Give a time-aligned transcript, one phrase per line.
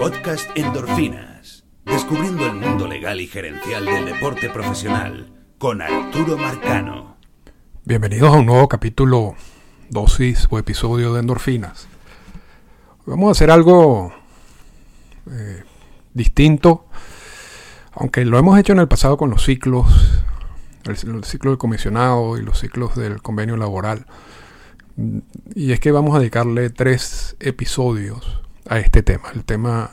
[0.00, 1.62] Podcast Endorfinas.
[1.84, 7.18] Descubriendo el mundo legal y gerencial del deporte profesional con Arturo Marcano.
[7.84, 9.34] Bienvenidos a un nuevo capítulo,
[9.90, 11.86] dosis o episodio de Endorfinas.
[13.04, 14.14] Vamos a hacer algo
[15.30, 15.64] eh,
[16.14, 16.86] distinto,
[17.92, 19.86] aunque lo hemos hecho en el pasado con los ciclos,
[20.84, 24.06] el, el ciclo del comisionado y los ciclos del convenio laboral.
[25.54, 29.92] Y es que vamos a dedicarle tres episodios a este tema, el tema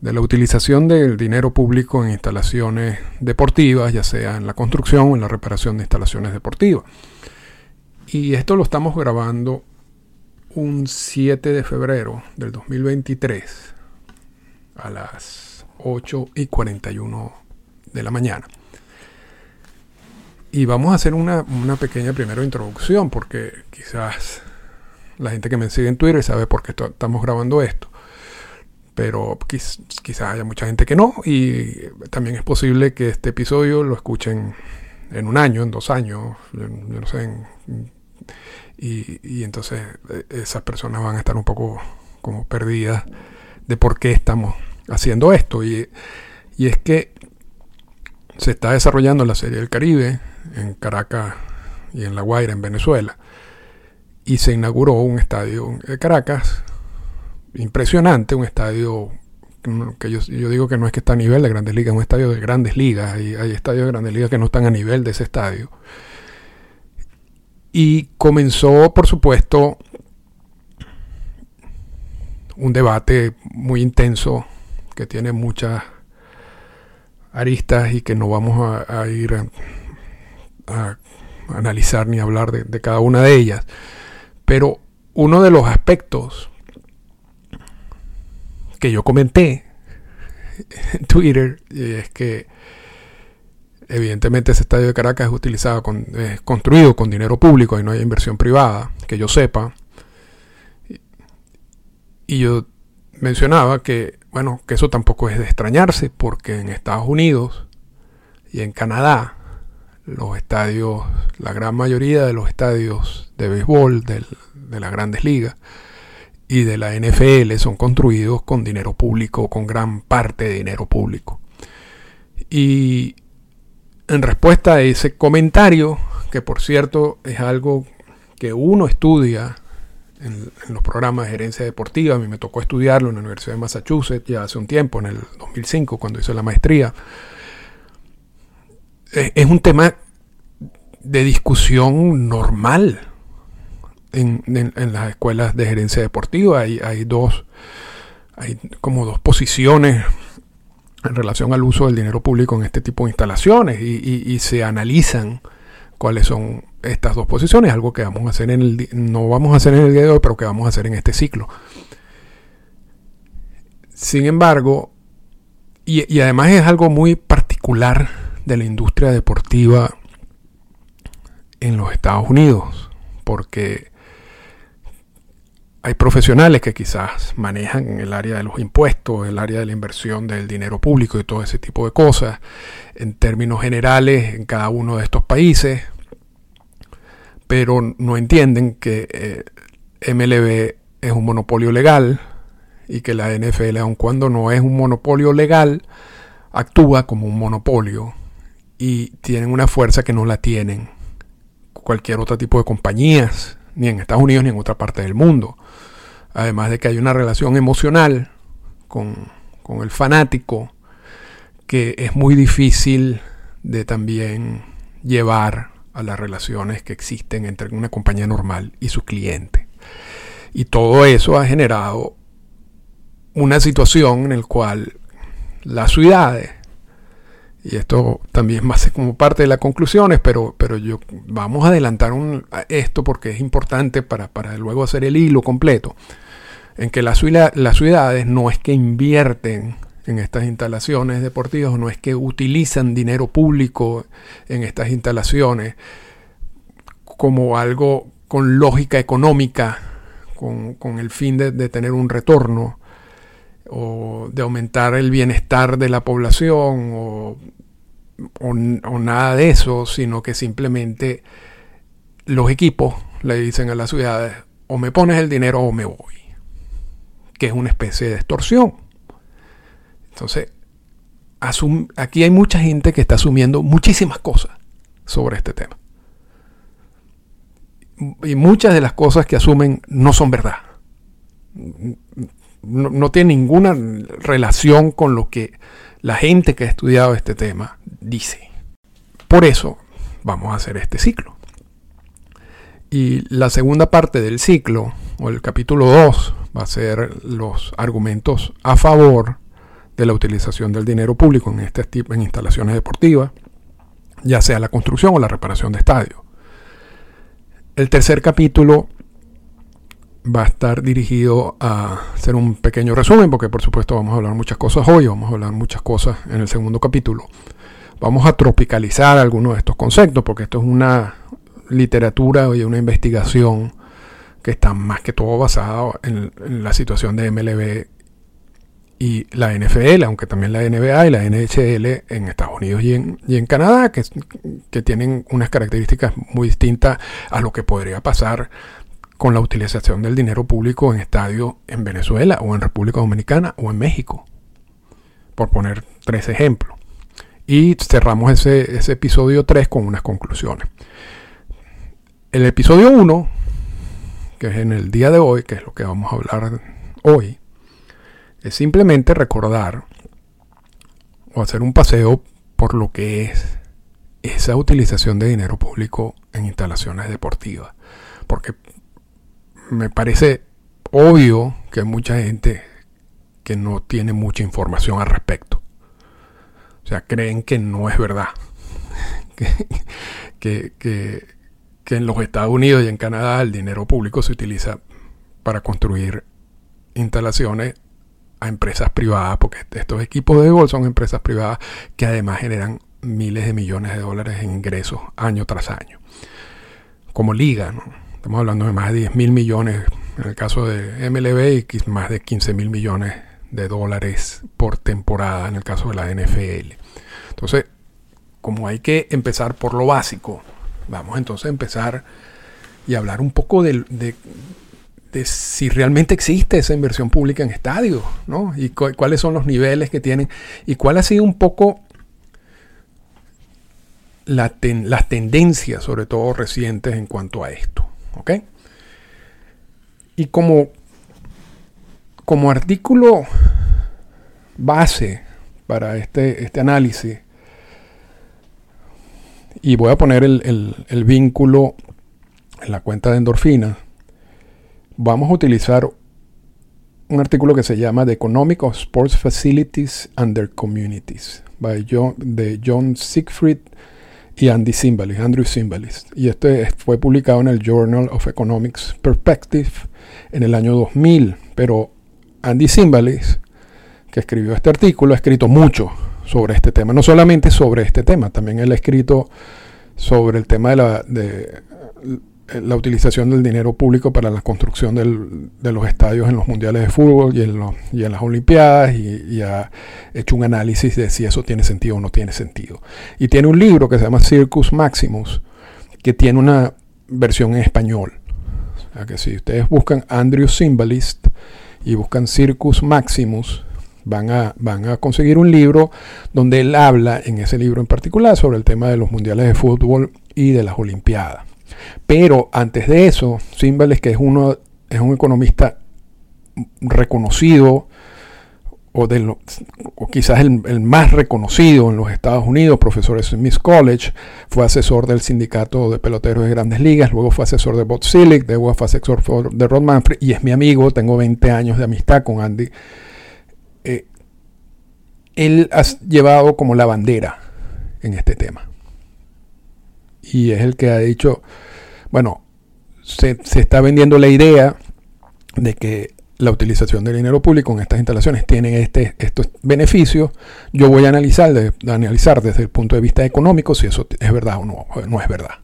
[0.00, 5.14] de la utilización del dinero público en instalaciones deportivas, ya sea en la construcción o
[5.14, 6.84] en la reparación de instalaciones deportivas.
[8.06, 9.64] Y esto lo estamos grabando
[10.54, 13.74] un 7 de febrero del 2023
[14.76, 17.32] a las 8 y 41
[17.92, 18.46] de la mañana.
[20.52, 24.42] Y vamos a hacer una, una pequeña primera introducción, porque quizás
[25.18, 27.88] la gente que me sigue en Twitter sabe por qué estamos grabando esto.
[28.94, 31.14] Pero quiz, quizás haya mucha gente que no.
[31.24, 34.54] Y también es posible que este episodio lo escuchen
[35.10, 37.28] en un año, en dos años, en, no sé.
[38.78, 39.82] Y, y entonces
[40.30, 41.80] esas personas van a estar un poco
[42.20, 43.04] como perdidas
[43.66, 44.54] de por qué estamos
[44.88, 45.64] haciendo esto.
[45.64, 45.88] Y,
[46.56, 47.12] y es que
[48.38, 50.20] se está desarrollando la Serie del Caribe
[50.56, 51.34] en Caracas
[51.92, 53.16] y en La Guaira, en Venezuela.
[54.24, 56.64] Y se inauguró un estadio de Caracas,
[57.54, 59.12] impresionante, un estadio
[59.98, 62.02] que yo, digo que no es que está a nivel de grandes ligas, es un
[62.02, 63.14] estadio de grandes ligas.
[63.14, 65.70] Hay, estadios de grandes ligas que no están a nivel de ese estadio.
[67.72, 69.78] Y comenzó, por supuesto,
[72.56, 74.46] un debate muy intenso
[74.94, 75.82] que tiene muchas
[77.32, 79.46] aristas y que no vamos a, a ir a,
[80.68, 80.98] a,
[81.48, 83.66] analizar ni hablar de, de, cada una de ellas.
[84.44, 84.80] Pero
[85.14, 86.50] uno de los aspectos
[88.78, 89.64] que yo comenté
[90.92, 92.46] en Twitter es que
[93.88, 97.92] evidentemente ese estadio de Caracas es utilizado con, es construido con dinero público y no
[97.92, 99.74] hay inversión privada, que yo sepa.
[102.26, 102.66] Y yo
[103.12, 107.66] mencionaba que, bueno, que eso tampoco es de extrañarse, porque en Estados Unidos
[108.50, 109.36] y en Canadá,
[110.06, 111.02] los estadios,
[111.38, 115.56] la gran mayoría de los estadios de béisbol de las grandes ligas
[116.48, 121.40] y de la NFL son construidos con dinero público, con gran parte de dinero público.
[122.50, 123.16] Y
[124.08, 125.98] en respuesta a ese comentario,
[126.30, 127.86] que por cierto es algo
[128.38, 129.56] que uno estudia
[130.20, 133.54] en, en, los programas de gerencia deportiva, a mí me tocó estudiarlo en la Universidad
[133.54, 136.94] de Massachusetts ya hace un tiempo, en el 2005, cuando hice la maestría,
[139.14, 139.94] es un tema
[141.00, 143.00] de discusión normal
[144.12, 146.60] en, en, en, las escuelas de gerencia deportiva.
[146.60, 147.44] Hay, hay dos,
[148.36, 150.04] hay como dos posiciones
[151.04, 154.38] en relación al uso del dinero público en este tipo de instalaciones y, y, y
[154.38, 155.42] se analizan
[155.98, 159.56] cuáles son estas dos posiciones, algo que vamos a hacer en el no vamos a
[159.56, 161.48] hacer en el día de hoy, pero que vamos a hacer en este ciclo.
[163.92, 164.92] Sin embargo,
[165.84, 169.96] y, y además es algo muy particular de la industria deportiva
[171.60, 172.90] en los Estados Unidos,
[173.24, 173.90] porque
[175.82, 180.26] hay profesionales que quizás manejan el área de los impuestos, el área de la inversión
[180.26, 182.40] del dinero público y todo ese tipo de cosas,
[182.94, 185.82] en términos generales en cada uno de estos países,
[187.46, 192.20] pero no entienden que eh, MLB es un monopolio legal
[192.88, 195.82] y que la NFL, aun cuando no es un monopolio legal,
[196.52, 198.14] actúa como un monopolio
[198.78, 200.90] y tienen una fuerza que no la tienen
[201.72, 205.56] cualquier otro tipo de compañías, ni en Estados Unidos ni en otra parte del mundo.
[206.32, 208.30] Además de que hay una relación emocional
[208.88, 209.28] con,
[209.62, 210.72] con el fanático
[211.66, 213.20] que es muy difícil
[213.62, 214.62] de también
[215.02, 219.68] llevar a las relaciones que existen entre una compañía normal y su cliente.
[220.52, 222.16] Y todo eso ha generado
[223.34, 224.98] una situación en la cual
[225.62, 226.50] las ciudades
[227.64, 231.64] y esto también va a ser como parte de las conclusiones, pero, pero yo vamos
[231.64, 235.96] a adelantar un, esto porque es importante para, para, luego hacer el hilo completo.
[236.76, 239.76] En que las, las ciudades no es que invierten
[240.06, 244.04] en estas instalaciones deportivas, no es que utilizan dinero público
[244.48, 245.76] en estas instalaciones
[247.04, 249.78] como algo con lógica económica,
[250.34, 252.78] con, con el fin de tener un retorno,
[253.68, 257.36] o de aumentar el bienestar de la población o,
[258.40, 261.22] o, nada de eso, sino que simplemente
[262.26, 264.34] los equipos le dicen a las ciudades
[264.66, 266.14] o me pones el dinero o me voy,
[267.38, 268.74] que es una especie de extorsión.
[270.10, 270.52] Entonces,
[271.96, 274.52] aquí hay mucha gente que está asumiendo muchísimas cosas
[275.04, 275.76] sobre este tema.
[278.24, 280.56] Y muchas de las cosas que asumen no son verdad.
[282.66, 283.74] No, tiene ninguna
[284.20, 285.52] relación con lo que
[286.00, 288.50] la gente que ha estudiado este tema dice.
[289.28, 289.78] Por eso
[290.22, 291.36] vamos a hacer este ciclo.
[292.90, 298.52] Y la segunda parte del ciclo, o el capítulo 2, va a ser los argumentos
[298.62, 299.38] a favor
[299.96, 303.30] de la utilización del dinero público en este tipo en instalaciones deportivas,
[304.22, 306.20] ya sea la construcción o la reparación de estadios.
[307.76, 308.88] El tercer capítulo
[310.24, 314.34] va a estar dirigido a hacer un pequeño resumen, porque por supuesto vamos a hablar
[314.34, 317.26] muchas cosas hoy, vamos a hablar muchas cosas en el segundo capítulo.
[318.00, 321.14] Vamos a tropicalizar algunos de estos conceptos, porque esto es una
[321.68, 323.72] literatura y una investigación
[324.42, 326.32] que está más que todo basada en,
[326.62, 327.86] la situación de MLB
[328.98, 333.18] y la NFL, aunque también la NBA y la NHL en Estados Unidos y en,
[333.26, 334.02] y en Canadá, que,
[334.70, 336.98] que tienen unas características muy distintas
[337.30, 338.50] a lo que podría pasar
[339.16, 343.70] con la utilización del dinero público en estadios en Venezuela o en República Dominicana o
[343.70, 344.24] en México,
[345.34, 346.78] por poner tres ejemplos.
[347.46, 350.68] Y cerramos ese, episodio 3 con unas conclusiones.
[352.32, 353.28] El episodio 1,
[354.38, 356.60] que es en el día de hoy, que es lo que vamos a hablar
[357.02, 357.38] hoy,
[358.42, 359.84] es simplemente recordar
[361.34, 362.22] o hacer un paseo
[362.56, 363.58] por lo que es
[364.22, 367.74] esa utilización de dinero público en instalaciones deportivas.
[368.26, 368.54] Porque
[369.70, 370.42] me parece
[370.90, 372.62] obvio que hay mucha gente
[373.42, 375.62] que no tiene mucha información al respecto.
[376.82, 378.28] O sea, creen que no es verdad.
[380.38, 381.26] que, que,
[381.84, 384.80] que, en los Estados Unidos y en Canadá el dinero público se utiliza
[385.42, 386.24] para construir
[386.94, 387.74] instalaciones
[388.40, 391.58] a empresas privadas, porque estos equipos de gol son empresas privadas
[391.96, 396.00] que además generan miles de millones de dólares en ingresos año tras año.
[397.12, 398.03] Como liga, ¿no?
[398.24, 399.82] Estamos hablando de más de 10 mil millones
[400.16, 403.12] en el caso de MLB y más de 15 mil millones
[403.50, 406.72] de dólares por temporada en el caso de la NFL.
[407.28, 407.66] Entonces,
[408.40, 410.42] como hay que empezar por lo básico,
[410.88, 412.04] vamos entonces a empezar
[412.86, 413.84] y hablar un poco de,
[415.24, 418.54] si realmente existe esa inversión pública en estadios, ¿no?
[418.56, 420.30] Y cuáles son los niveles que tienen
[420.64, 421.82] y cuál ha sido un poco
[424.24, 424.58] las
[425.10, 427.84] tendencias, sobre todo recientes, en cuanto a esto.
[428.16, 428.30] ¿Ok?
[430.16, 430.68] Y como,
[432.24, 433.24] como artículo
[434.56, 435.22] base
[435.66, 437.20] para este, este análisis,
[439.62, 441.74] y voy a poner el, el vínculo
[442.62, 443.78] en la cuenta de endorfina,
[444.96, 445.88] vamos a utilizar
[447.08, 452.60] un artículo que se llama The Economic of Sports Facilities Under Communities by John, de
[452.64, 453.58] John Siegfried
[454.36, 456.06] y Andy Simbalis, Andrew Simbalis.
[456.14, 459.70] Y este fue publicado en el Journal of Economics Perspective
[460.32, 461.36] en el año 2000.
[461.54, 461.90] Pero
[462.42, 463.40] Andy Simbalis,
[464.10, 465.90] que escribió este artículo, ha escrito mucho
[466.24, 466.92] sobre este tema.
[466.92, 469.28] No solamente sobre este tema, también él ha escrito
[469.96, 471.62] sobre el tema de la, de,
[472.62, 476.90] la utilización del dinero público para la construcción de los estadios en los mundiales de
[476.90, 477.60] fútbol y en,
[477.92, 479.70] y las Olimpiadas y, ha
[480.12, 482.80] hecho un análisis de si eso tiene sentido o no tiene sentido.
[483.18, 485.42] Y tiene un libro que se llama Circus Maximus,
[486.02, 486.74] que tiene una
[487.08, 488.14] versión en español.
[488.90, 491.26] O sea que si ustedes buscan Andrew Symbolist
[491.84, 493.64] y buscan Circus Maximus,
[494.04, 495.90] van a, van a conseguir un libro
[496.32, 499.54] donde él habla en ese libro en particular sobre el tema de los mundiales de
[499.54, 501.53] fútbol y de las Olimpiadas.
[502.06, 504.58] Pero antes de eso, Simbales, que es, uno,
[504.90, 505.78] es un economista
[506.80, 507.88] reconocido,
[508.96, 509.40] o, de lo,
[509.96, 514.12] o quizás el, más reconocido en los Estados Unidos, profesor de Smith College,
[514.48, 518.46] fue asesor del sindicato de peloteros de grandes ligas, luego fue asesor de Bob Silic,
[518.46, 522.22] luego fue asesor de Rod Manfred, y es mi amigo, tengo 20 años de amistad
[522.22, 522.68] con Andy.
[523.82, 524.06] Eh,
[525.34, 527.40] él ha llevado como la bandera
[528.00, 528.68] en este tema.
[530.32, 531.42] Y es el que ha dicho,
[532.10, 532.42] bueno,
[533.02, 534.76] se, está vendiendo la idea
[535.56, 540.30] de que la utilización del dinero público en estas instalaciones tiene este, estos beneficios.
[540.72, 544.32] Yo voy a analizar, de, analizar desde el punto de vista económico si eso es
[544.32, 545.56] verdad o no, no es verdad.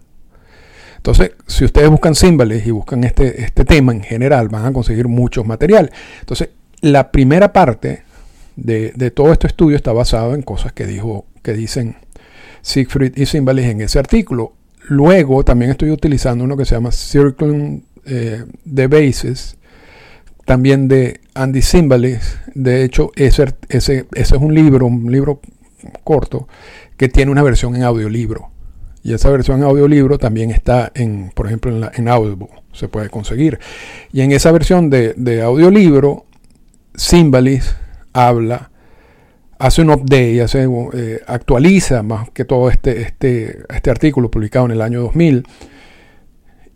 [0.97, 5.09] Entonces, si ustedes buscan símbolos y buscan este, este tema en general, van a conseguir
[5.09, 5.91] mucho material.
[6.21, 6.51] Entonces,
[6.83, 8.03] la primera parte
[8.57, 11.97] de, de todo este estudio está basado en cosas que, dijo, que dicen
[12.63, 14.55] Siegfried y Simbalis en ese artículo.
[14.89, 19.57] Luego también estoy utilizando uno que se llama Circling eh, the Bases,
[20.45, 25.41] también de Andy Simbalis, de hecho, ese, es un libro, un libro
[26.03, 26.49] corto,
[26.97, 28.51] que tiene una versión en audiolibro.
[29.03, 32.89] Y esa versión en audiolibro también está en, por ejemplo, en, la, en Audible, se
[32.89, 33.59] puede conseguir.
[34.13, 36.27] Y en esa versión de, de audiolibro,
[36.95, 37.77] Simbalis
[38.13, 38.71] habla,
[39.61, 44.73] hace un update, hace, eh, actualiza más que todo este, este, este artículo publicado en
[44.73, 45.45] el año 2000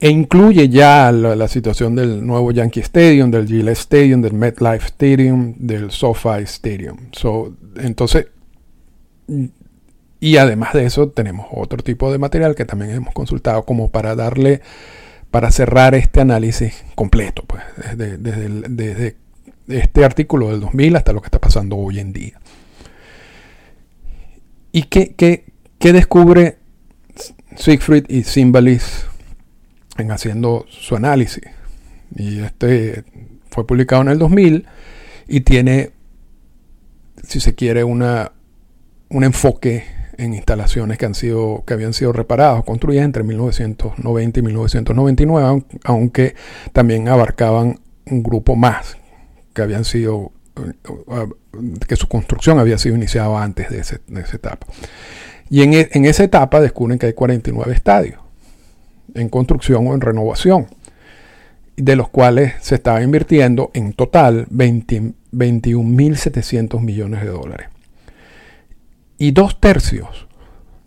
[0.00, 5.54] e incluye ya la, situación del nuevo Yankee Stadium, del Gillette Stadium, del MetLife Stadium,
[5.56, 6.98] del SoFi Stadium.
[7.76, 8.26] entonces,
[10.20, 14.14] y además de eso tenemos otro tipo de material que también hemos consultado como para
[14.14, 14.60] darle,
[15.30, 17.62] para cerrar este análisis completo, pues,
[17.96, 19.16] desde,
[19.68, 22.38] este artículo del 2000 hasta lo que está pasando hoy en día.
[24.76, 26.58] ¿Y qué, qué descubre
[27.56, 29.06] Siegfried y Simbalis
[29.96, 31.44] en haciendo su análisis.
[32.14, 33.04] Y este
[33.50, 34.66] fue publicado en el 2000
[35.28, 35.90] y tiene,
[37.22, 38.32] si se quiere, una,
[39.08, 39.84] un enfoque
[40.16, 46.34] en instalaciones que, han sido, que habían sido reparadas construidas entre 1990 y 1999, aunque
[46.72, 48.96] también abarcaban un grupo más
[49.54, 50.32] que habían sido
[51.86, 53.98] que su construcción había sido iniciada antes de, esa
[54.36, 54.66] etapa.
[55.50, 58.20] Y en, e, en, esa etapa descubren que hay 49 estadios
[59.14, 60.66] en construcción o en renovación,
[61.76, 67.68] de los cuales se estaba invirtiendo en total 21.700 millones de dólares.
[69.18, 70.28] Y dos tercios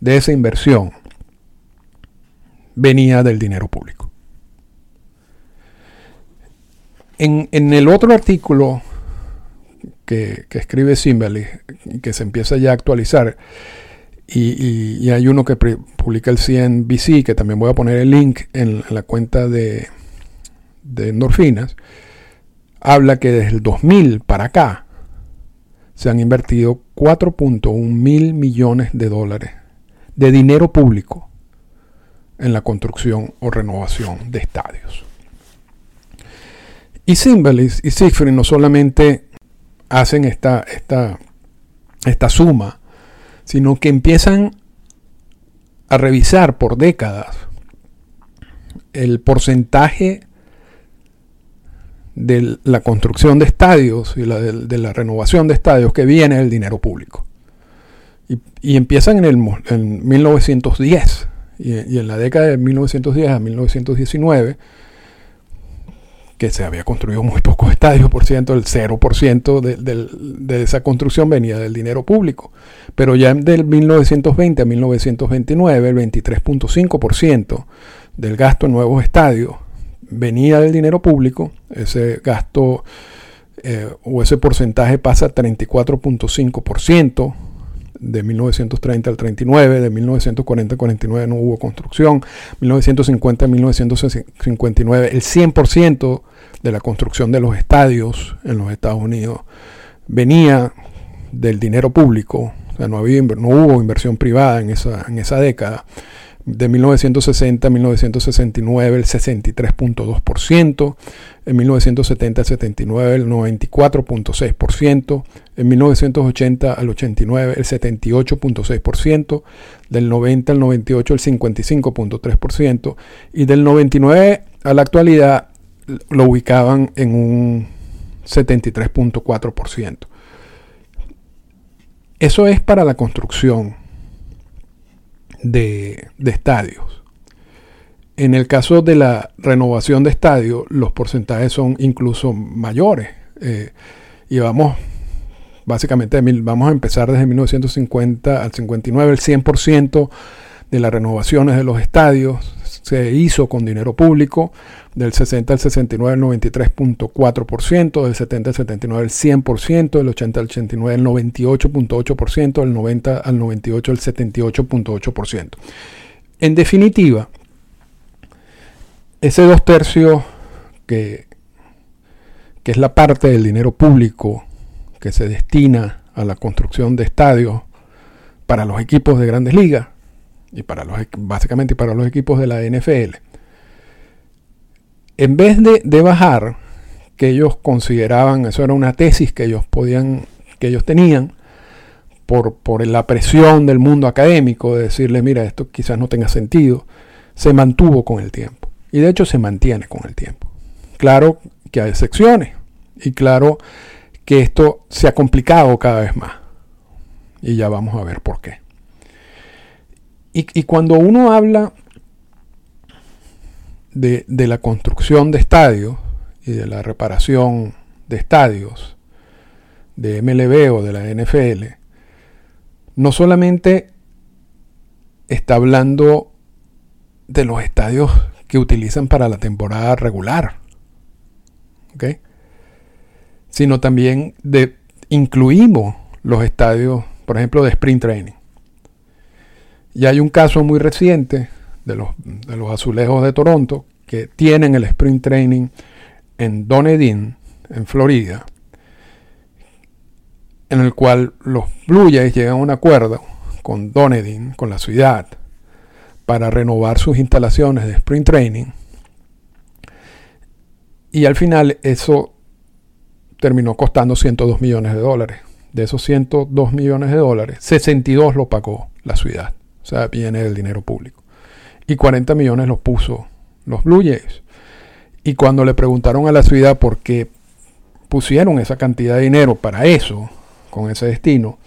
[0.00, 0.90] de esa inversión
[2.74, 4.10] venía del dinero público.
[7.18, 8.80] En, el otro artículo
[10.08, 11.44] que, que escribe Simbali,
[12.02, 13.36] que se empieza ya a actualizar,
[14.26, 18.82] y, hay uno que publica el CNBC, que también voy a poner el link en,
[18.90, 19.88] la cuenta de,
[20.82, 21.76] de endorfinas.
[22.80, 24.86] Habla que desde el 2000 para acá
[25.94, 29.50] se han invertido 4.1 mil millones de dólares
[30.14, 31.30] de dinero público
[32.38, 35.04] en la construcción o renovación de estadios.
[37.06, 39.27] Y Symbolis y Siegfried no solamente
[39.88, 41.18] hacen esta, esta,
[42.04, 42.78] esta suma
[43.48, 44.50] sino que empiezan
[45.88, 47.34] a revisar por décadas
[48.92, 50.20] el porcentaje
[52.14, 56.50] de la construcción de estadios y la de, la renovación de estadios que viene del
[56.50, 57.24] dinero público.
[58.60, 59.38] Y, empiezan en, el,
[59.70, 61.28] en 1910
[61.58, 64.58] y, y, en la década de 1910 a 1919
[66.38, 71.28] que se había construido muy pocos estadios, por ciento, el 0% de, de, esa construcción
[71.28, 72.52] venía del dinero público.
[72.94, 77.64] Pero ya del 1920 a 1929, el 23.5%
[78.16, 79.56] del gasto en nuevos estadios
[80.10, 81.52] venía del dinero público.
[81.70, 82.84] Ese gasto
[83.62, 87.34] eh, o ese porcentaje pasa a 34.5%
[88.00, 92.22] de 1930 al 39, de 1940 al 49 no hubo construcción,
[92.60, 96.22] 1950 a 1959 el 100%
[96.62, 99.40] de la construcción de los estadios en los Estados Unidos
[100.06, 100.72] venía
[101.32, 105.38] del dinero público, o sea, no, había, no hubo inversión privada en esa, en esa
[105.38, 105.84] década
[106.48, 110.96] de 1960 a 1969 el 63.2%,
[111.44, 115.24] en 1970 al 79 el 94.6%,
[115.56, 119.42] en 1980 al 89 el 78.6%,
[119.90, 122.96] del 90 al 98 el 55.3%
[123.32, 125.48] y del 99 a la actualidad
[126.10, 127.66] lo ubicaban en un
[128.26, 129.98] 73.4%.
[132.20, 133.76] Eso es para la construcción
[135.42, 137.02] de, estadios.
[138.16, 143.08] En el caso de la renovación de estadios, los porcentajes son incluso mayores.
[143.40, 143.70] Eh,
[144.28, 144.76] y vamos,
[145.64, 150.10] básicamente, vamos a empezar desde 1950 al 59, el 100%
[150.70, 154.52] de las renovaciones de los estadios se hizo con dinero público,
[154.94, 160.46] del 60 al 69 el 93.4%, del 70 al 79 el 100%, del 80 al
[160.46, 165.48] 89 el 98.8%, del 90 al 98 el 78.8%.
[166.40, 167.28] En definitiva,
[169.20, 170.22] ese dos tercios
[170.86, 171.26] que,
[172.62, 174.44] que es la parte del dinero público
[175.00, 177.62] que se destina a la construcción de estadios
[178.46, 179.88] para los equipos de grandes ligas
[180.52, 183.16] y para los básicamente para los equipos de la NFL
[185.18, 186.56] en vez de, bajar,
[187.16, 190.26] que ellos consideraban, eso era una tesis que ellos podían,
[190.60, 191.32] que ellos tenían,
[192.24, 196.86] por, por, la presión del mundo académico de decirle, mira, esto quizás no tenga sentido,
[197.34, 198.70] se mantuvo con el tiempo.
[198.92, 200.48] Y de hecho se mantiene con el tiempo.
[200.98, 201.40] Claro
[201.72, 202.54] que hay excepciones.
[202.96, 203.58] Y claro
[204.24, 206.32] que esto se ha complicado cada vez más.
[207.42, 208.60] Y ya vamos a ver por qué.
[210.32, 211.72] Y, cuando uno habla
[213.92, 215.96] de, la construcción de estadios
[216.44, 217.74] y de la reparación
[218.06, 218.96] de estadios
[219.96, 221.64] de MLB o de la NFL,
[222.94, 223.90] no solamente
[225.26, 226.32] está hablando
[227.26, 228.12] de los estadios
[228.46, 230.58] que utilizan para la temporada regular,
[233.50, 234.76] sino también de
[235.08, 238.37] incluimos los estadios, por ejemplo, de sprint training.
[239.94, 241.48] Y hay un caso muy reciente
[241.84, 245.68] de los, de los azulejos de Toronto que tienen el sprint training
[246.38, 247.36] en Dunedin,
[247.70, 248.46] en Florida,
[250.70, 253.22] en el cual los Blue Jays llegan a un acuerdo
[253.62, 255.26] con Dunedin, con la ciudad,
[256.26, 258.66] para renovar sus instalaciones de sprint training.
[261.10, 262.34] Y al final eso
[263.40, 265.38] terminó costando 102 millones de dólares.
[265.72, 269.54] De esos 102 millones de dólares, 62 lo pagó la ciudad.
[269.88, 271.24] O sea, viene del dinero público.
[271.86, 273.26] Y 40 millones los puso
[273.64, 274.42] los Blue Jays.
[275.24, 277.30] Y cuando le preguntaron a la ciudad por qué
[278.10, 280.28] pusieron esa cantidad de dinero para eso,
[280.68, 281.58] con ese destino,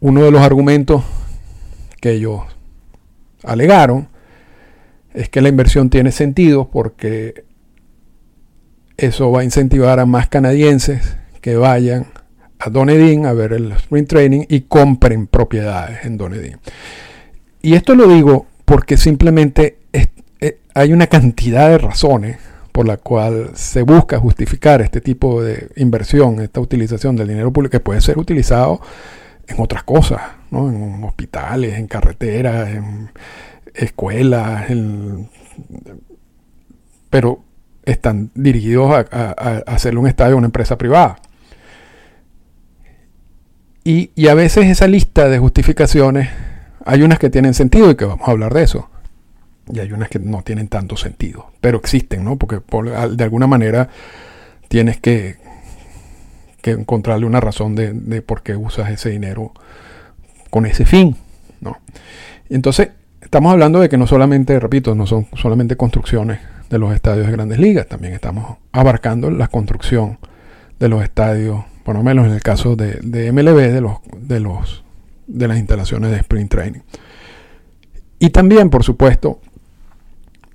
[0.00, 1.04] uno de los argumentos
[2.00, 2.40] que ellos
[3.44, 4.08] alegaron
[5.12, 7.44] es que la inversión tiene sentido porque
[8.96, 12.06] eso va a incentivar a más canadienses que vayan
[12.58, 16.58] a Dunedin a ver el sprint training y compren propiedades en Dunedin.
[17.64, 22.36] Y esto lo digo porque simplemente eh, hay una cantidad de razones
[22.72, 27.72] por la cual se busca justificar este tipo de inversión, esta utilización del dinero público
[27.72, 28.82] que puede ser utilizado
[29.46, 30.68] en otras cosas, ¿no?
[30.68, 33.10] en hospitales, en carreteras, en
[33.72, 34.66] escuelas,
[37.08, 37.44] pero
[37.86, 39.30] están dirigidos a,
[39.66, 41.16] hacerle un estadio a una empresa privada.
[43.84, 46.28] Y, a veces esa lista de justificaciones,
[46.84, 48.88] hay unas que tienen sentido y que vamos a hablar de eso
[49.72, 52.36] y hay unas que no tienen tanto sentido, pero existen, ¿no?
[52.36, 52.60] Porque
[53.10, 53.88] de alguna manera
[54.68, 55.42] tienes que,
[56.62, 59.52] encontrarle una razón de, por qué usas ese dinero
[60.50, 61.16] con ese fin,
[61.60, 61.78] ¿no?
[62.48, 67.26] entonces, estamos hablando de que no solamente, repito, no son solamente construcciones de los estadios
[67.26, 70.18] de grandes ligas, también estamos abarcando la construcción
[70.78, 74.40] de los estadios, por lo menos en el caso de, de MLB, de los, de
[74.40, 74.83] los
[75.26, 76.80] de las instalaciones de sprint training.
[78.18, 79.40] Y también, por supuesto,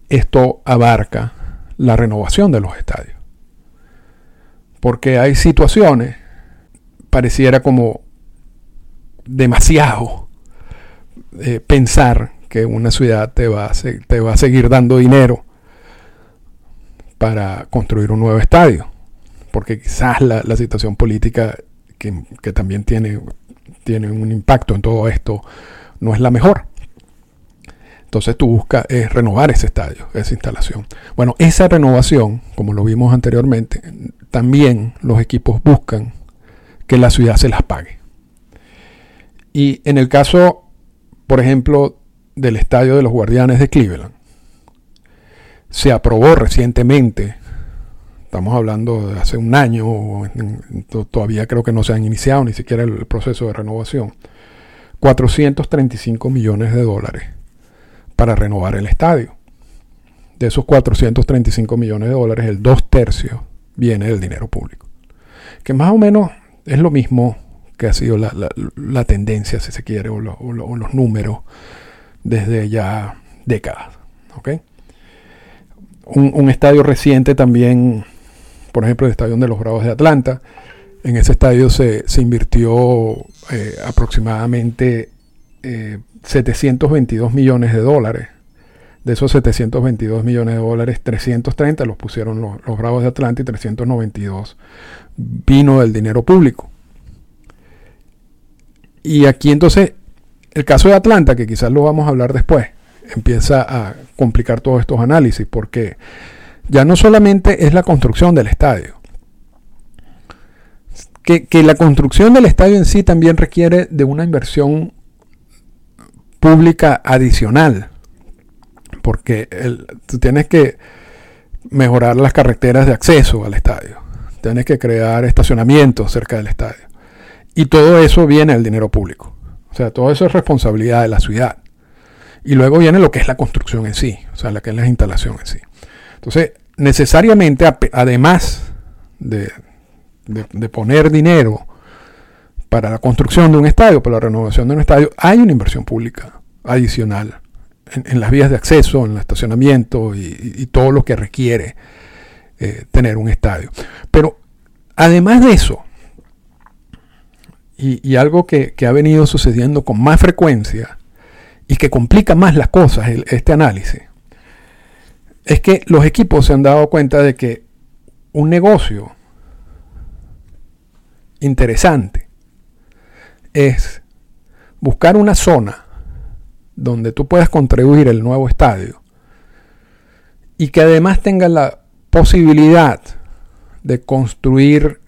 [0.09, 1.33] esto abarca
[1.77, 3.15] la renovación de los estadios.
[4.79, 6.15] Porque hay situaciones,
[7.09, 8.01] pareciera como
[9.25, 10.29] demasiado
[11.39, 13.71] eh, pensar que una ciudad te va, a,
[14.07, 15.45] te va a seguir dando dinero
[17.17, 18.89] para construir un nuevo estadio.
[19.51, 21.57] Porque quizás la, situación política
[21.97, 23.19] que, que, también tiene,
[23.89, 25.41] tiene un impacto en todo esto
[25.99, 26.65] no es la mejor.
[28.03, 30.85] Entonces tú buscas es renovar ese estadio, esa instalación.
[31.15, 33.81] Bueno, esa renovación, como lo vimos anteriormente,
[34.29, 36.13] también los equipos buscan
[36.85, 37.97] que la ciudad se las pague.
[39.53, 40.65] Y en el caso,
[41.25, 41.97] por ejemplo,
[42.35, 44.13] del estadio de los Guardianes de Cleveland,
[45.71, 47.37] se aprobó recientemente,
[48.29, 50.21] estamos hablando de hace un año,
[51.09, 54.13] todavía creo que no se han iniciado ni siquiera el proceso de renovación,
[54.99, 57.23] 435 millones de dólares
[58.15, 59.33] para renovar el estadio.
[60.37, 63.41] De esos 435 millones de dólares, el dos tercios
[63.75, 64.87] viene del dinero público.
[65.63, 66.29] Que más o menos
[66.67, 67.35] es lo mismo
[67.77, 71.39] que ha sido la, tendencia, si se quiere, o, los números
[72.23, 73.15] desde ya
[73.47, 73.97] décadas.
[76.05, 78.05] Un, estadio reciente también,
[78.71, 80.41] por ejemplo, el Estadio de los Bravos de Atlanta.
[81.03, 83.15] En ese estadio se, invirtió
[83.51, 85.09] eh, aproximadamente
[85.63, 88.27] eh, 722 millones de dólares.
[89.03, 94.57] De esos 722 millones de dólares, 330 los pusieron los, Bravos de Atlanta y 392
[95.15, 96.69] vino del dinero público.
[99.01, 99.93] Y aquí entonces,
[100.51, 102.67] el caso de Atlanta, que quizás lo vamos a hablar después,
[103.15, 105.95] empieza a complicar todos estos análisis, porque
[106.69, 108.99] ya no solamente es la construcción del estadio,
[111.23, 114.93] que, la construcción del estadio en sí también requiere de una inversión
[116.39, 117.89] pública adicional,
[119.03, 119.47] porque
[120.07, 120.77] tú tienes que
[121.69, 123.99] mejorar las carreteras de acceso al estadio,
[124.41, 126.87] tienes que crear estacionamientos cerca del estadio.
[127.53, 129.35] Y todo eso viene del dinero público.
[129.69, 131.57] O sea, todo eso es responsabilidad de la ciudad.
[132.43, 134.75] Y luego viene lo que es la construcción en sí, o sea, lo que es
[134.75, 135.59] la instalación en sí.
[136.19, 138.61] Entonces, necesariamente, además
[139.19, 139.49] de,
[140.27, 141.65] de, poner dinero
[142.67, 145.85] para la construcción de un estadio, para la renovación de un estadio, hay una inversión
[145.85, 147.39] pública adicional
[147.93, 151.75] en, las vías de acceso, en el estacionamiento y, todo lo que requiere
[152.59, 153.71] eh, tener un estadio.
[154.11, 154.39] Pero
[154.97, 155.83] además de eso,
[157.77, 160.97] y, algo que, ha venido sucediendo con más frecuencia
[161.65, 164.01] y que complica más las cosas, este análisis,
[165.49, 167.65] es que los equipos se han dado cuenta de que
[168.33, 169.15] un negocio
[171.39, 172.29] interesante
[173.53, 174.03] es
[174.79, 175.85] buscar una zona
[176.75, 179.01] donde tú puedas contribuir el nuevo estadio
[180.59, 181.79] y que además tenga la
[182.11, 183.01] posibilidad
[183.81, 185.01] de construir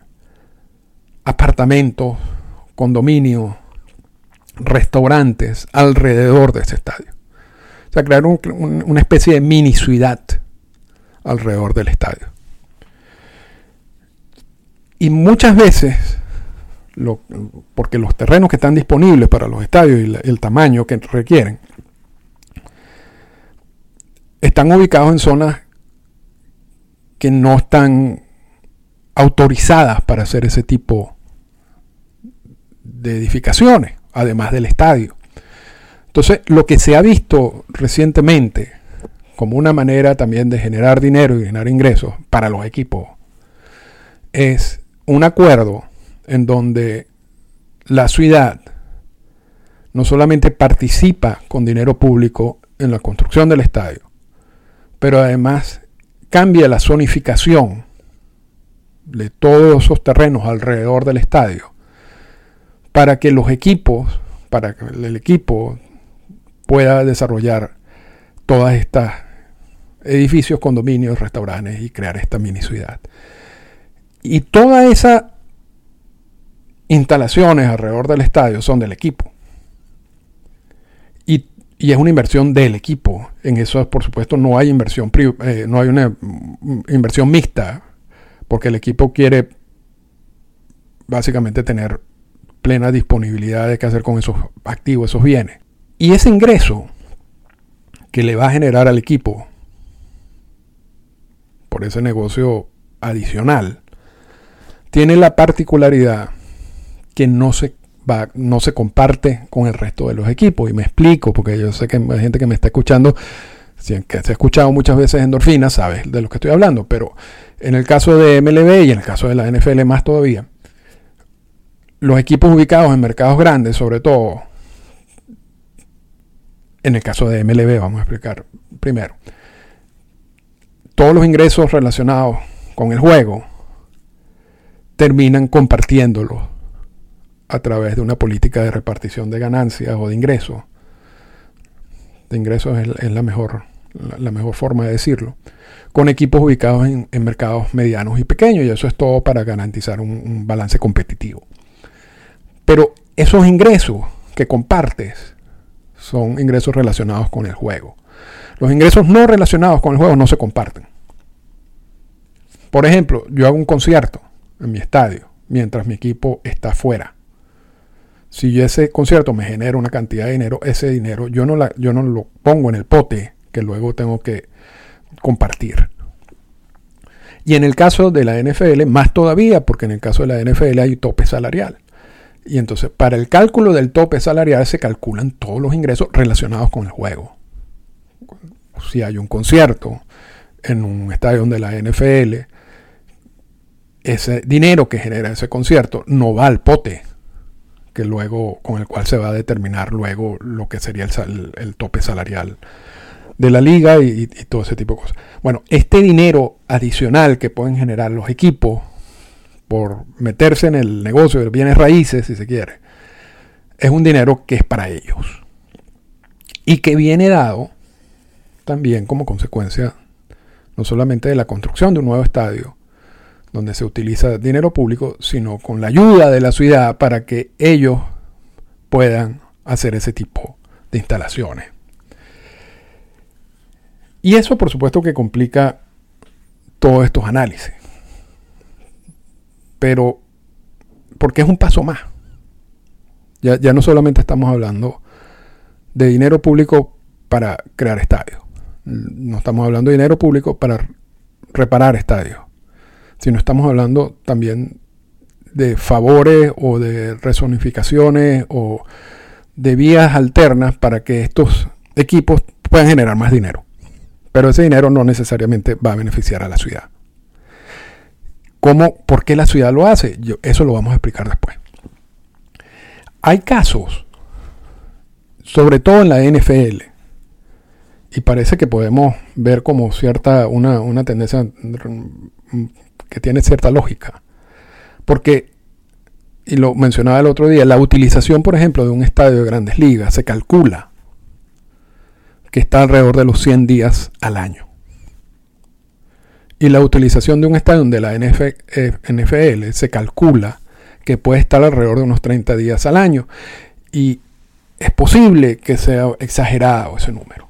[1.24, 2.18] apartamentos,
[2.74, 3.58] condominios,
[4.56, 7.11] restaurantes alrededor de ese estadio.
[7.92, 10.22] O sea, crear una especie de mini ciudad
[11.26, 12.30] alrededor del estadio.
[14.98, 16.18] Y muchas veces,
[17.76, 21.60] porque los terrenos que están disponibles para los estadios y el tamaño que requieren,
[24.40, 25.62] están ubicados en zonas
[27.20, 28.24] que no están
[29.16, 31.18] autorizadas para hacer ese tipo
[32.84, 35.18] de edificaciones, además del estadio.
[36.12, 38.74] Entonces, lo que se ha visto recientemente
[39.38, 43.08] como una manera también de generar dinero y generar ingresos para los equipos
[44.34, 45.86] es un acuerdo
[46.28, 47.08] en donde
[47.86, 48.60] la ciudad
[49.94, 54.12] no solamente participa con dinero público en la construcción del estadio,
[55.00, 55.80] pero además
[56.30, 57.86] cambia la zonificación
[59.06, 61.72] de todos esos terrenos alrededor del estadio
[62.92, 64.20] para que los equipos,
[64.50, 65.80] para que el equipo
[66.72, 67.72] pueda desarrollar
[68.46, 69.12] todas estas
[70.06, 73.02] edificios, condominios, restaurantes y crear esta mini ciudad.
[74.24, 75.26] Y todas esas
[76.88, 79.34] instalaciones alrededor del estadio son del equipo.
[81.26, 81.46] Y,
[81.78, 83.32] es una inversión del equipo.
[83.44, 85.12] En eso, por supuesto, no hay inversión,
[85.44, 86.16] eh, no hay una
[86.88, 87.84] inversión mixta,
[88.48, 89.50] porque el equipo quiere
[91.06, 92.00] básicamente tener
[92.62, 95.60] plena disponibilidad de qué hacer con esos activos, esos bienes.
[96.02, 96.88] Y ese ingreso
[98.12, 99.46] que le va a generar al equipo
[101.70, 102.66] por ese negocio
[103.02, 103.82] adicional
[104.90, 106.32] tiene la particularidad
[107.14, 107.76] que no se
[108.10, 110.72] va, no se comparte con el resto de los equipos.
[110.72, 114.32] Y me explico, porque yo sé que hay gente que me está escuchando, que se
[114.32, 116.88] ha escuchado muchas veces endorfinas, sabes de lo que estoy hablando.
[116.88, 117.16] Pero
[117.60, 120.48] en el caso de MLB y en el caso de la NFL más todavía,
[122.00, 124.50] los equipos ubicados en mercados grandes, sobre todo
[126.84, 128.46] en el caso de MLB, vamos a explicar
[128.80, 129.16] primero,
[130.96, 132.38] todos los ingresos relacionados
[132.76, 133.46] con el juego
[134.96, 136.50] terminan compartiéndolo
[137.48, 140.64] a través de una política de repartición de ganancias o de ingresos.
[142.30, 143.64] De ingresos es, la, mejor,
[143.94, 145.36] la, mejor forma de decirlo.
[145.92, 148.64] Con equipos ubicados en, mercados medianos y pequeños.
[148.66, 151.46] Y eso es todo para garantizar un, balance competitivo.
[152.64, 154.02] Pero esos ingresos
[154.34, 155.36] que compartes
[156.12, 157.96] son ingresos relacionados con el juego.
[158.60, 160.86] Los ingresos no relacionados con el juego no se comparten.
[162.70, 164.22] Por ejemplo, yo hago un concierto
[164.60, 167.16] en mi estadio mientras mi equipo está fuera.
[168.30, 172.04] Si ese concierto me genera una cantidad de dinero, ese dinero yo no, yo no
[172.04, 174.48] lo pongo en el pote que luego tengo que
[175.22, 175.90] compartir.
[177.44, 180.52] Y en el caso de la NFL, más todavía, porque en el caso de la
[180.52, 181.78] NFL hay tope salarial.
[182.46, 186.86] Y entonces, para el cálculo del tope salarial se calculan todos los ingresos relacionados con
[186.86, 187.36] el juego.
[188.92, 190.02] Si hay un concierto
[190.64, 192.52] en un estadio de la NFL,
[194.04, 197.04] ese dinero que genera ese concierto no va al pote
[197.94, 202.02] que luego con el cual se va a determinar luego lo que sería el, tope
[202.02, 202.58] salarial
[203.38, 205.18] de la liga y, todo ese tipo de cosas.
[205.44, 208.82] Bueno, este dinero adicional que pueden generar los equipos
[209.72, 212.80] por meterse en el negocio de bienes raíces, si se quiere,
[213.78, 215.46] es un dinero que es para ellos
[216.66, 217.72] y que viene dado
[218.66, 219.94] también como consecuencia
[220.76, 222.76] no solamente de la construcción de un nuevo estadio,
[223.54, 228.02] donde se utiliza dinero público, sino con la ayuda de la ciudad para que ellos
[228.90, 230.58] puedan hacer ese tipo
[230.92, 231.70] de instalaciones.
[234.22, 235.80] Y eso por supuesto que complica
[236.80, 237.81] todos estos análisis.
[239.82, 240.22] Pero,
[241.18, 242.00] porque es un paso más.
[243.42, 245.02] Ya, ya no solamente estamos hablando
[245.94, 248.42] de dinero público para crear estadios.
[248.86, 250.88] No estamos hablando de dinero público para
[251.54, 252.52] reparar estadios
[253.22, 254.80] sino estamos hablando también
[255.54, 258.84] de favores o de resonificaciones o
[259.56, 263.64] de vías alternas para que estos equipos puedan generar más dinero.
[264.32, 266.86] Pero ese dinero no necesariamente va a beneficiar a la ciudad.
[268.62, 270.18] ¿Cómo, ¿Por qué la ciudad lo hace?
[270.44, 271.58] eso lo vamos a explicar después.
[273.22, 274.06] Hay casos,
[275.44, 276.84] sobre todo en la NFL,
[278.14, 281.48] y parece que podemos ver como cierta, una, una tendencia
[283.10, 284.22] que tiene cierta lógica.
[285.06, 285.52] Porque,
[286.46, 289.80] y lo mencionaba el otro día, la utilización, por ejemplo, de un estadio de grandes
[289.80, 290.92] ligas se calcula
[292.52, 294.71] que está alrededor de los 100 días al año.
[296.62, 300.60] Y la utilización de un estadio de la NFL se calcula
[301.04, 303.28] que puede estar alrededor de unos 30 días al año.
[303.92, 304.20] Y
[304.78, 307.48] es posible que sea exagerado ese número,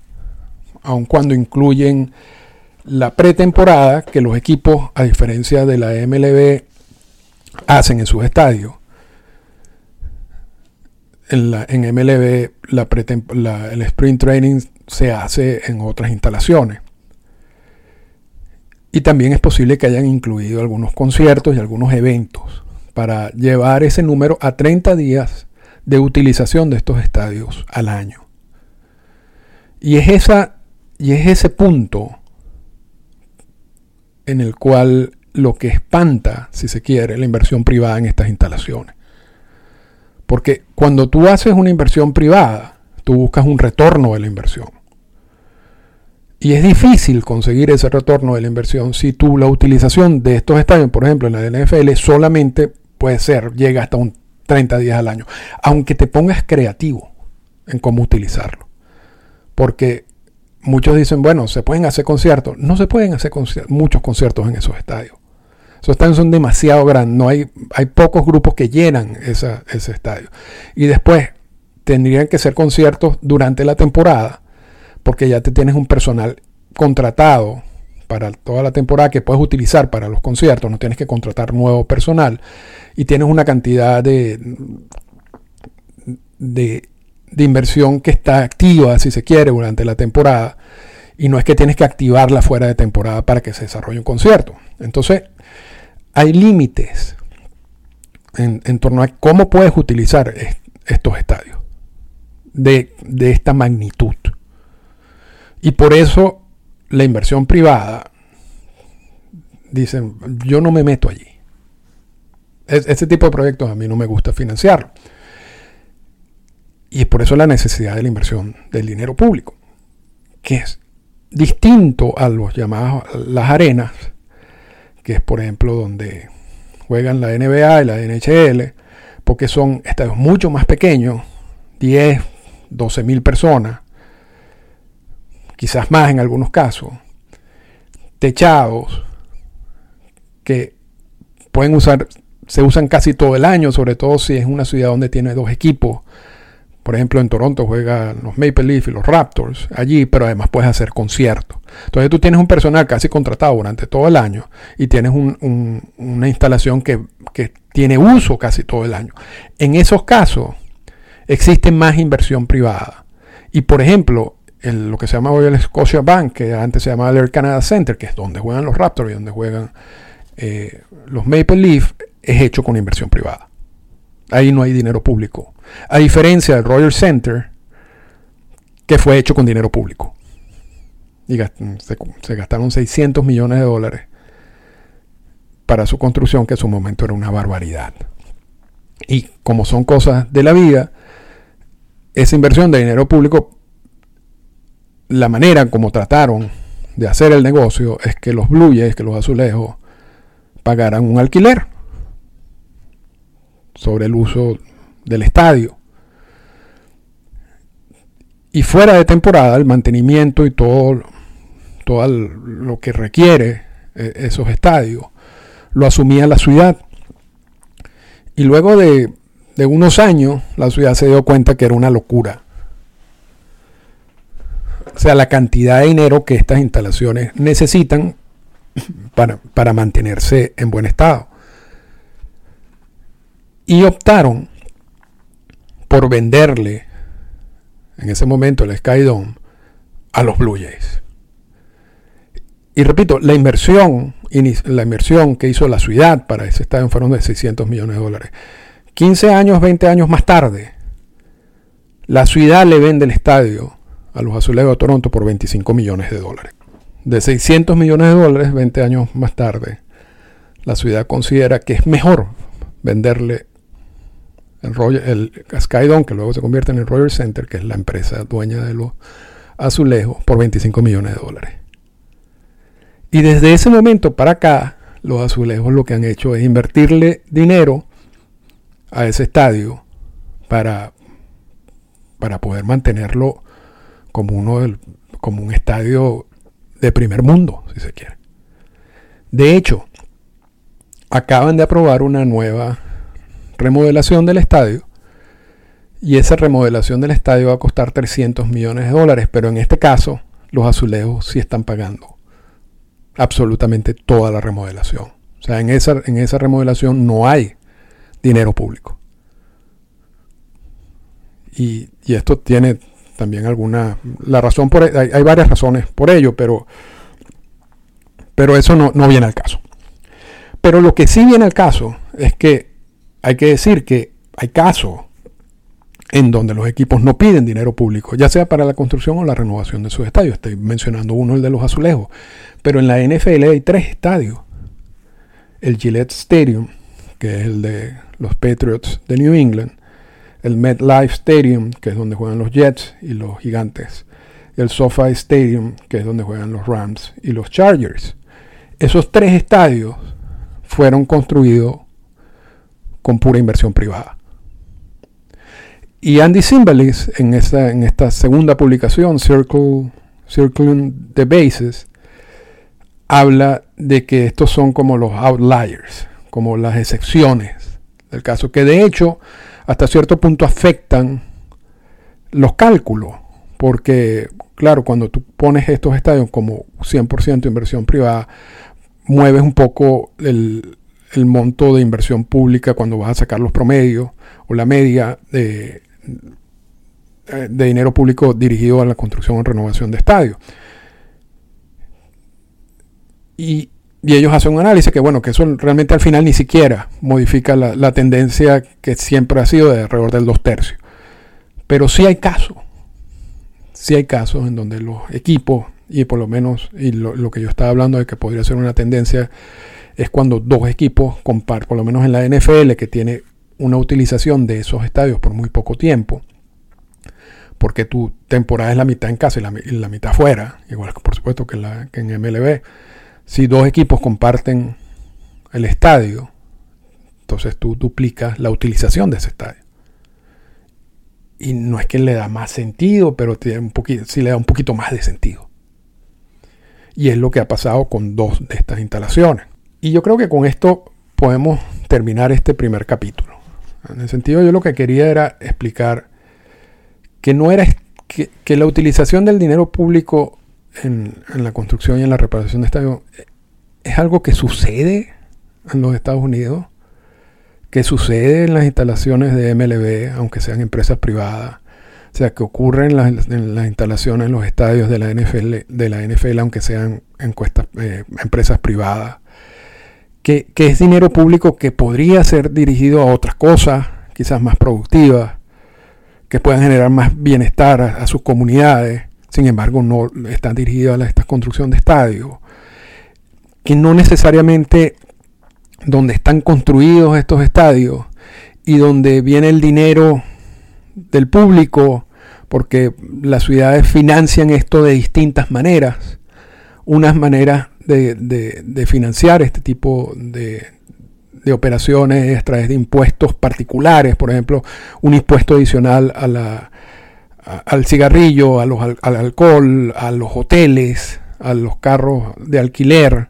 [0.81, 2.13] aun cuando incluyen
[2.85, 6.63] la pretemporada que los equipos, a diferencia de la MLB,
[7.67, 8.75] hacen en sus estadios.
[11.27, 12.51] En, la, en MLB
[13.73, 16.79] el sprint training se hace en otras instalaciones.
[18.91, 24.03] Y también es posible que hayan incluido algunos conciertos y algunos eventos para llevar ese
[24.03, 25.47] número a 30 días
[25.85, 28.27] de utilización de estos estadios al año.
[29.79, 30.57] Y es, esa,
[30.97, 32.17] y es ese punto
[34.25, 38.95] en el cual lo que espanta, si se quiere, la inversión privada en estas instalaciones.
[40.25, 44.69] Porque cuando tú haces una inversión privada, tú buscas un retorno de la inversión.
[46.43, 50.59] Y es difícil conseguir ese retorno de la inversión si tú la utilización de estos
[50.59, 55.07] estadios, por ejemplo, en la NFL, solamente puede ser, llega hasta un 30 días al
[55.07, 55.27] año.
[55.61, 57.11] Aunque te pongas creativo
[57.67, 58.67] en cómo utilizarlo.
[59.53, 60.05] Porque
[60.61, 62.57] muchos dicen, bueno, se pueden hacer conciertos.
[62.57, 63.31] No se pueden hacer
[63.67, 65.17] muchos conciertos en esos estadios.
[65.79, 67.15] Esos estadios son demasiado grandes.
[67.15, 70.29] No hay, hay pocos grupos que llenan ese estadio.
[70.75, 71.29] Y después
[71.83, 74.41] tendrían que ser conciertos durante la temporada,
[75.03, 76.41] porque ya te tienes un personal
[76.75, 77.63] contratado
[78.07, 81.85] para toda la temporada que puedes utilizar para los conciertos, no tienes que contratar nuevo
[81.85, 82.41] personal
[82.95, 84.37] y tienes una cantidad de,
[87.31, 90.57] de inversión que está activa, si se quiere, durante la temporada.
[91.17, 94.03] Y no es que tienes que activarla fuera de temporada para que se desarrolle un
[94.03, 94.55] concierto.
[94.79, 95.23] Entonces,
[96.13, 97.15] hay límites
[98.37, 100.33] en, torno a cómo puedes utilizar
[100.85, 101.59] estos estadios
[102.53, 104.15] de, de esta magnitud.
[105.61, 106.41] Y por eso
[106.89, 108.11] la inversión privada,
[109.71, 111.27] dicen, yo no me meto allí.
[112.67, 114.93] Este tipo de proyectos a mí no me gusta financiar.
[116.89, 119.55] Y por eso la necesidad de la inversión del dinero público,
[120.41, 120.79] que es
[121.29, 123.91] distinto a los llamados las arenas,
[125.03, 126.27] que es por ejemplo donde
[126.87, 128.73] juegan la NBA y la NHL,
[129.23, 131.21] porque son estadios mucho más pequeños,
[131.79, 132.21] 10,
[132.69, 133.80] 12 mil personas,
[135.61, 136.89] quizás más en algunos casos,
[138.17, 139.03] techados,
[140.43, 140.73] que
[141.51, 142.07] pueden usar,
[142.47, 145.51] se usan casi todo el año, sobre todo si es una ciudad donde tiene dos
[145.51, 146.01] equipos
[146.83, 150.69] por ejemplo, en Toronto juegan los Maple Leafs y los Raptors allí, pero además puedes
[150.69, 151.59] hacer conciertos.
[151.85, 156.81] Entonces tú tienes un personal casi contratado durante todo el año y tienes una instalación
[156.81, 156.99] que,
[157.73, 159.13] tiene uso casi todo el año.
[159.57, 160.49] En esos casos
[161.27, 163.05] existe más inversión privada.
[163.53, 167.09] Y por ejemplo, lo que se llama hoy el Scotia Bank, que antes se llamaba
[167.09, 169.71] el Air Canada Center, que es donde juegan los Raptors y donde juegan
[170.37, 173.49] eh, los Maple Leafs, es hecho con inversión privada.
[174.29, 175.53] Ahí no hay dinero público.
[175.89, 177.49] A diferencia del Royal Center,
[178.85, 180.15] que fue hecho con dinero público.
[181.27, 184.01] Y se, gastaron 600 millones de dólares
[185.65, 187.93] para su construcción, que en su momento era una barbaridad.
[189.07, 190.91] Y como son cosas de la vida,
[192.13, 193.57] esa inversión de dinero público,
[195.11, 196.49] la manera como trataron
[196.95, 199.75] de hacer el negocio es que los Blue que los azulejos,
[200.63, 201.65] pagaran un alquiler
[203.75, 204.57] sobre el uso
[205.05, 205.77] del estadio.
[208.53, 211.03] Y fuera de temporada, el mantenimiento y todo,
[211.85, 213.63] todo lo que requiere
[213.95, 215.05] eh, esos estadios
[215.71, 216.77] lo asumía la ciudad.
[218.35, 219.13] Y luego de,
[219.55, 222.43] de unos años, la ciudad se dio cuenta que era una locura.
[224.95, 228.15] O sea, la cantidad de dinero que estas instalaciones necesitan
[229.15, 231.27] para, para mantenerse en buen estado
[233.65, 234.49] y optaron
[235.87, 236.85] por venderle
[237.97, 239.35] en ese momento el Skydome
[240.13, 241.01] a los Blue Jays.
[242.75, 244.15] Y repito, la inversión
[244.63, 248.31] la inversión que hizo la ciudad para ese estadio fueron de 600 millones de dólares.
[248.93, 250.73] 15 años, 20 años más tarde,
[252.05, 253.77] la ciudad le vende el estadio
[254.13, 256.53] a los Azulejos de Toronto por 25 millones de dólares.
[257.03, 259.79] De 600 millones de dólares, 20 años más tarde,
[260.63, 262.27] la ciudad considera que es mejor
[262.83, 263.47] venderle
[264.61, 268.23] el, el Skydome, que luego se convierte en el Royal Center, que es la empresa
[268.25, 268.91] dueña de los
[269.57, 271.51] azulejos, por 25 millones de dólares.
[273.11, 277.85] Y desde ese momento para acá, los azulejos lo que han hecho es invertirle dinero
[278.91, 279.83] a ese estadio
[280.47, 280.93] para,
[282.19, 283.43] para poder mantenerlo
[284.11, 284.77] como, uno
[285.19, 286.27] como un estadio
[286.79, 288.17] de primer mundo, si se quiere.
[289.31, 289.85] De hecho,
[291.09, 292.79] acaban de aprobar una nueva
[293.57, 294.87] remodelación del estadio
[296.01, 299.77] y esa remodelación del estadio va a costar 300 millones de dólares, pero en este
[299.77, 300.19] caso
[300.49, 302.17] los azulejos sí están pagando
[303.15, 305.05] absolutamente toda la remodelación.
[305.39, 307.53] O sea, en esa, en esa remodelación no hay
[308.21, 308.99] dinero público.
[311.55, 312.79] Y, esto tiene
[313.21, 313.99] también alguna...
[314.25, 314.83] La razón por...
[314.97, 316.65] Hay, hay varias razones por ello, pero,
[318.33, 319.61] pero eso no, no viene al caso.
[320.59, 322.71] Pero lo que sí viene al caso es que
[323.21, 325.01] hay que decir que hay casos
[326.11, 329.35] en donde los equipos no piden dinero público, ya sea para la construcción o la
[329.35, 330.33] renovación de sus estadios.
[330.33, 332.07] Estoy mencionando uno, el de los azulejos.
[332.63, 334.39] Pero en la NFL hay tres estadios.
[335.61, 336.69] El Gillette Stadium,
[337.19, 339.73] que es el de los Patriots de New England.
[340.43, 344.05] El MetLife Stadium, que es donde juegan los Jets y los Gigantes.
[344.57, 348.15] El SoFi Stadium, que es donde juegan los Rams y los Chargers.
[348.79, 349.95] Esos tres estadios
[350.63, 351.77] fueron construidos
[353.01, 354.17] con pura inversión privada.
[355.99, 359.91] Y Andy Simbalis, en, en esta segunda publicación, Circle,
[360.27, 361.87] Circling the Bases,
[363.07, 367.70] habla de que estos son como los outliers, como las excepciones
[368.11, 369.19] del caso, que de hecho
[369.65, 371.21] hasta cierto punto afectan
[372.31, 373.15] los cálculos,
[373.57, 378.27] porque claro, cuando tú pones estos estadios como 100% inversión privada,
[379.05, 380.77] mueves un poco el,
[381.13, 384.11] el monto de inversión pública cuando vas a sacar los promedios
[384.47, 385.81] o la media de,
[387.49, 390.37] de dinero público dirigido a la construcción o renovación de estadios.
[393.37, 393.69] Y,
[394.03, 397.91] ellos hacen un análisis que, bueno, que eso realmente al final ni siquiera modifica la,
[397.91, 400.79] tendencia que siempre ha sido de alrededor del dos tercios.
[401.67, 402.57] Pero sí hay casos,
[403.73, 407.41] sí hay casos en donde los equipos, y por lo menos, y lo, lo que
[407.41, 409.29] yo estaba hablando de que podría ser una tendencia,
[409.95, 413.21] es cuando dos equipos comparten, por lo menos en la NFL, que tiene
[413.61, 416.21] una utilización de esos estadios por muy poco tiempo,
[417.57, 421.45] porque tu temporada es la mitad en casa y la, mitad fuera, igual por supuesto
[421.45, 422.61] que, la, que en MLB,
[423.31, 424.75] si dos equipos comparten
[425.53, 426.29] el estadio,
[427.21, 429.61] entonces tú duplicas la utilización de ese estadio.
[431.39, 434.35] Y no es que le da más sentido, pero tiene un poquito, sí le da
[434.35, 435.49] un poquito más de sentido.
[436.93, 439.45] Y es lo que ha pasado con dos de estas instalaciones.
[439.79, 443.37] Y yo creo que con esto podemos terminar este primer capítulo.
[443.87, 446.09] En el sentido, yo lo que quería era explicar
[447.21, 447.65] que no era
[448.09, 450.37] que, la utilización del dinero público
[450.83, 452.99] en, la construcción y en la reparación de estadios
[453.83, 455.13] es algo que sucede
[455.73, 456.65] en los Estados Unidos,
[457.69, 461.57] que sucede en las instalaciones de MLB, aunque sean empresas privadas,
[462.13, 463.09] o sea, que ocurre en las,
[463.65, 468.59] instalaciones en los estadios de la NFL, de la NFL aunque sean encuestas, eh, empresas
[468.59, 469.21] privadas
[470.23, 475.35] que, es dinero público que podría ser dirigido a otras cosas, quizás más productivas,
[476.29, 481.23] que puedan generar más bienestar a, sus comunidades, sin embargo no están dirigidos a esta
[481.23, 482.37] construcción de estadios,
[483.63, 484.95] que no necesariamente
[485.85, 488.05] donde están construidos estos estadios
[488.65, 490.21] y donde viene el dinero
[490.95, 492.05] del público,
[492.49, 496.19] porque las ciudades financian esto de distintas maneras,
[496.85, 500.67] unas maneras de, financiar este tipo de,
[501.53, 504.61] operaciones a través de impuestos particulares, por ejemplo,
[505.01, 506.70] un impuesto adicional a la,
[507.59, 513.29] al cigarrillo, a al alcohol, a los hoteles, a los carros de alquiler.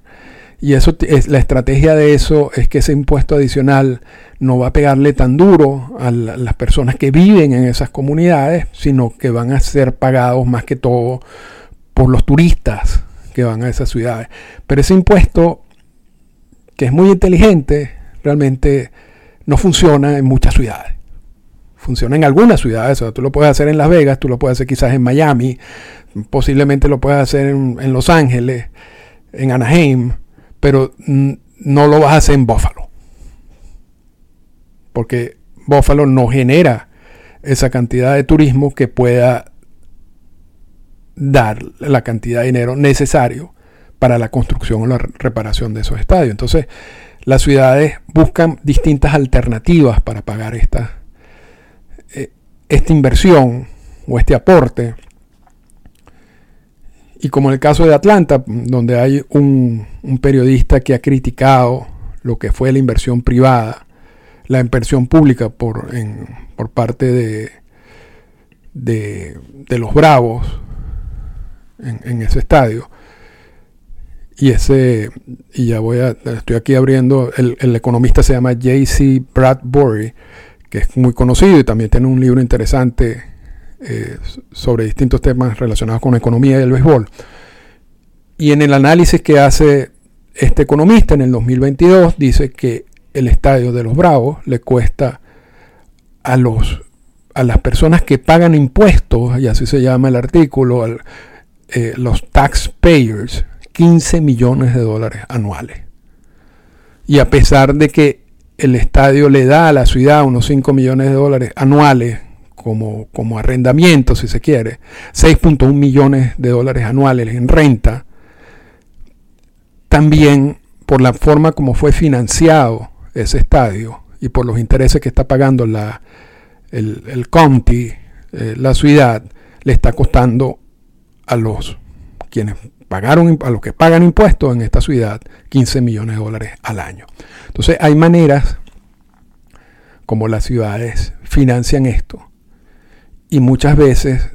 [0.60, 4.02] Y eso es la estrategia de eso es que ese impuesto adicional
[4.40, 9.16] no va a pegarle tan duro a las personas que viven en esas comunidades, sino
[9.18, 11.22] que van a ser pagados más que todo
[11.96, 13.04] por los turistas
[13.34, 14.28] que van a esas ciudades.
[14.68, 15.64] Pero ese impuesto,
[16.76, 17.92] que es muy inteligente,
[18.24, 18.92] realmente
[19.46, 21.01] no funciona en muchas ciudades.
[21.82, 24.38] Funciona en algunas ciudades, o sea, tú lo puedes hacer en Las Vegas, tú lo
[24.38, 25.58] puedes hacer quizás en Miami,
[26.30, 28.68] posiblemente lo puedes hacer en, Los Ángeles,
[29.34, 30.12] en Anaheim,
[30.60, 32.92] pero no lo vas a hacer en Buffalo.
[34.94, 36.90] Porque Buffalo no genera
[37.42, 39.52] esa cantidad de turismo que pueda
[41.16, 43.56] dar la cantidad de dinero necesario
[43.98, 46.30] para la construcción o la reparación de esos estadios.
[46.30, 46.68] Entonces,
[47.24, 51.01] las ciudades buscan distintas alternativas para pagar esta, eh,
[52.72, 53.68] esta inversión
[54.08, 54.96] o este aporte.
[57.20, 59.86] Y como en el caso de Atlanta, donde hay un,
[60.22, 61.88] periodista que ha criticado
[62.24, 63.86] lo que fue la inversión privada,
[64.48, 65.90] la inversión pública por,
[66.56, 67.52] por parte de,
[68.74, 70.60] de, los Bravos
[71.80, 72.90] en ese estadio,
[74.42, 75.12] y ese,
[75.54, 79.22] y ya voy a, estoy aquí abriendo, el, economista se llama J.C.
[79.36, 80.16] Bradbury,
[80.72, 83.22] que es muy conocido y también tiene un libro interesante
[83.82, 84.18] eh,
[84.54, 87.10] sobre distintos temas relacionados con economía y el béisbol.
[88.38, 89.92] Y en el análisis que hace
[90.34, 95.20] este economista en el 2022 dice que el estadio de los Bravos le cuesta
[96.24, 96.82] a los
[97.34, 100.86] a las personas que pagan impuestos, y así se llama el artículo,
[101.70, 105.82] eh, los taxpayers, 15 millones de dólares anuales.
[107.08, 108.21] Y a pesar de que
[108.62, 112.20] el estadio le da a la ciudad unos 5 millones de dólares anuales
[112.54, 114.80] como, como arrendamiento, si se quiere,
[115.16, 118.06] 6.1 millones de dólares anuales en renta,
[119.90, 125.28] también por la forma como fue financiado ese estadio y por los intereses que está
[125.28, 126.02] pagando la,
[126.70, 127.92] el, el county,
[128.32, 129.24] eh, la ciudad,
[129.64, 130.60] le está costando
[131.26, 131.80] a los
[132.30, 132.58] quienes
[132.92, 137.06] pagaron, a los que pagan impuestos en esta ciudad 15 millones de dólares al año.
[137.48, 138.58] Entonces hay maneras
[140.06, 142.30] como las ciudades financian esto
[143.30, 144.32] y muchas veces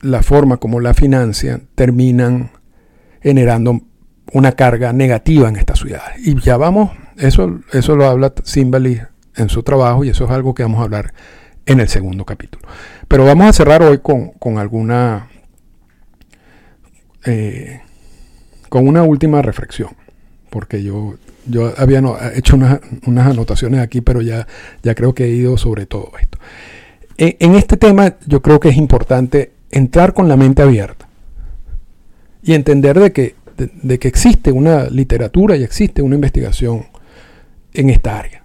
[0.00, 2.52] la forma como la financian terminan
[3.20, 3.78] generando
[4.32, 6.26] una carga negativa en estas ciudades.
[6.26, 9.02] Y ya vamos, eso, eso lo habla Simbali
[9.36, 11.12] en su trabajo y eso es algo que vamos a hablar
[11.66, 12.66] en el segundo capítulo.
[13.06, 15.28] Pero vamos a cerrar hoy con, con alguna
[17.26, 17.82] eh,
[18.68, 19.90] con una última reflexión,
[20.50, 21.14] porque yo,
[21.46, 22.02] yo había
[22.34, 24.46] hecho unas anotaciones aquí, pero ya,
[24.82, 26.38] ya creo que he ido sobre todo esto.
[27.16, 31.08] En, este tema yo creo que es importante entrar con la mente abierta
[32.44, 36.86] y entender de que, de, que existe una literatura y existe una investigación
[37.74, 38.44] en esta área,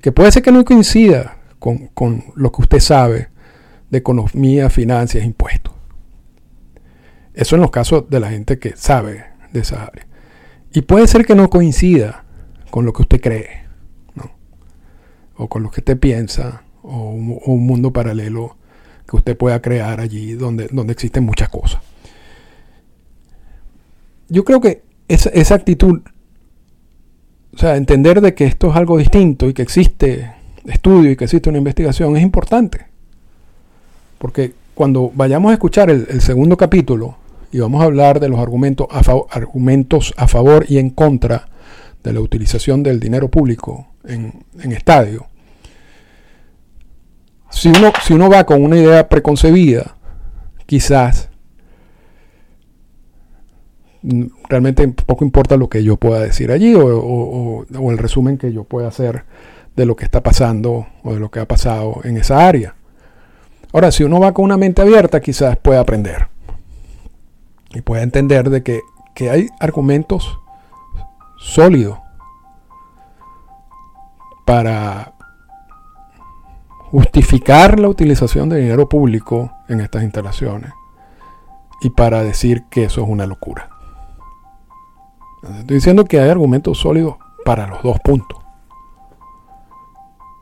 [0.00, 3.28] que puede ser que no coincida con, con lo que usted sabe
[3.90, 5.71] de economía, finanzas, impuestos.
[7.34, 10.06] Eso en los casos de la gente que sabe de esa área.
[10.72, 12.24] Y puede ser que no coincida
[12.70, 13.62] con lo que usted cree,
[15.36, 18.56] o con lo que usted piensa, o un, mundo paralelo
[19.06, 21.82] que usted pueda crear allí donde, donde existen muchas cosas.
[24.28, 26.00] Yo creo que esa actitud,
[27.54, 30.32] o sea, entender de que esto es algo distinto y que existe
[30.64, 32.86] estudio y que existe una investigación es importante.
[34.18, 37.16] Porque cuando vayamos a escuchar el, segundo capítulo
[37.52, 39.00] y vamos a hablar de los argumentos a,
[39.30, 41.48] argumentos a favor y en contra
[42.02, 45.26] de la utilización del dinero público en, en estadio,
[47.50, 49.96] si uno, si uno va con una idea preconcebida,
[50.66, 51.28] quizás
[54.48, 58.64] realmente poco importa lo que yo pueda decir allí o, o, el resumen que yo
[58.64, 59.24] pueda hacer
[59.76, 62.74] de lo que está pasando o de lo que ha pasado en esa área.
[63.72, 66.31] Ahora, si uno va con una mente abierta, quizás pueda aprender
[67.74, 68.82] y pueda entender de que,
[69.30, 70.40] hay argumentos
[71.38, 71.98] sólidos
[74.44, 75.12] para
[76.90, 80.72] justificar la utilización de dinero público en estas instalaciones
[81.82, 83.68] y para decir que eso es una locura.
[85.42, 88.38] Estoy diciendo que hay argumentos sólidos para los dos puntos.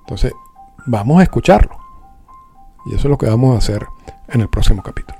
[0.01, 0.33] Entonces,
[0.87, 1.77] vamos a escucharlo.
[2.87, 3.87] Y eso es lo que vamos a hacer
[4.29, 5.20] en el próximo capítulo.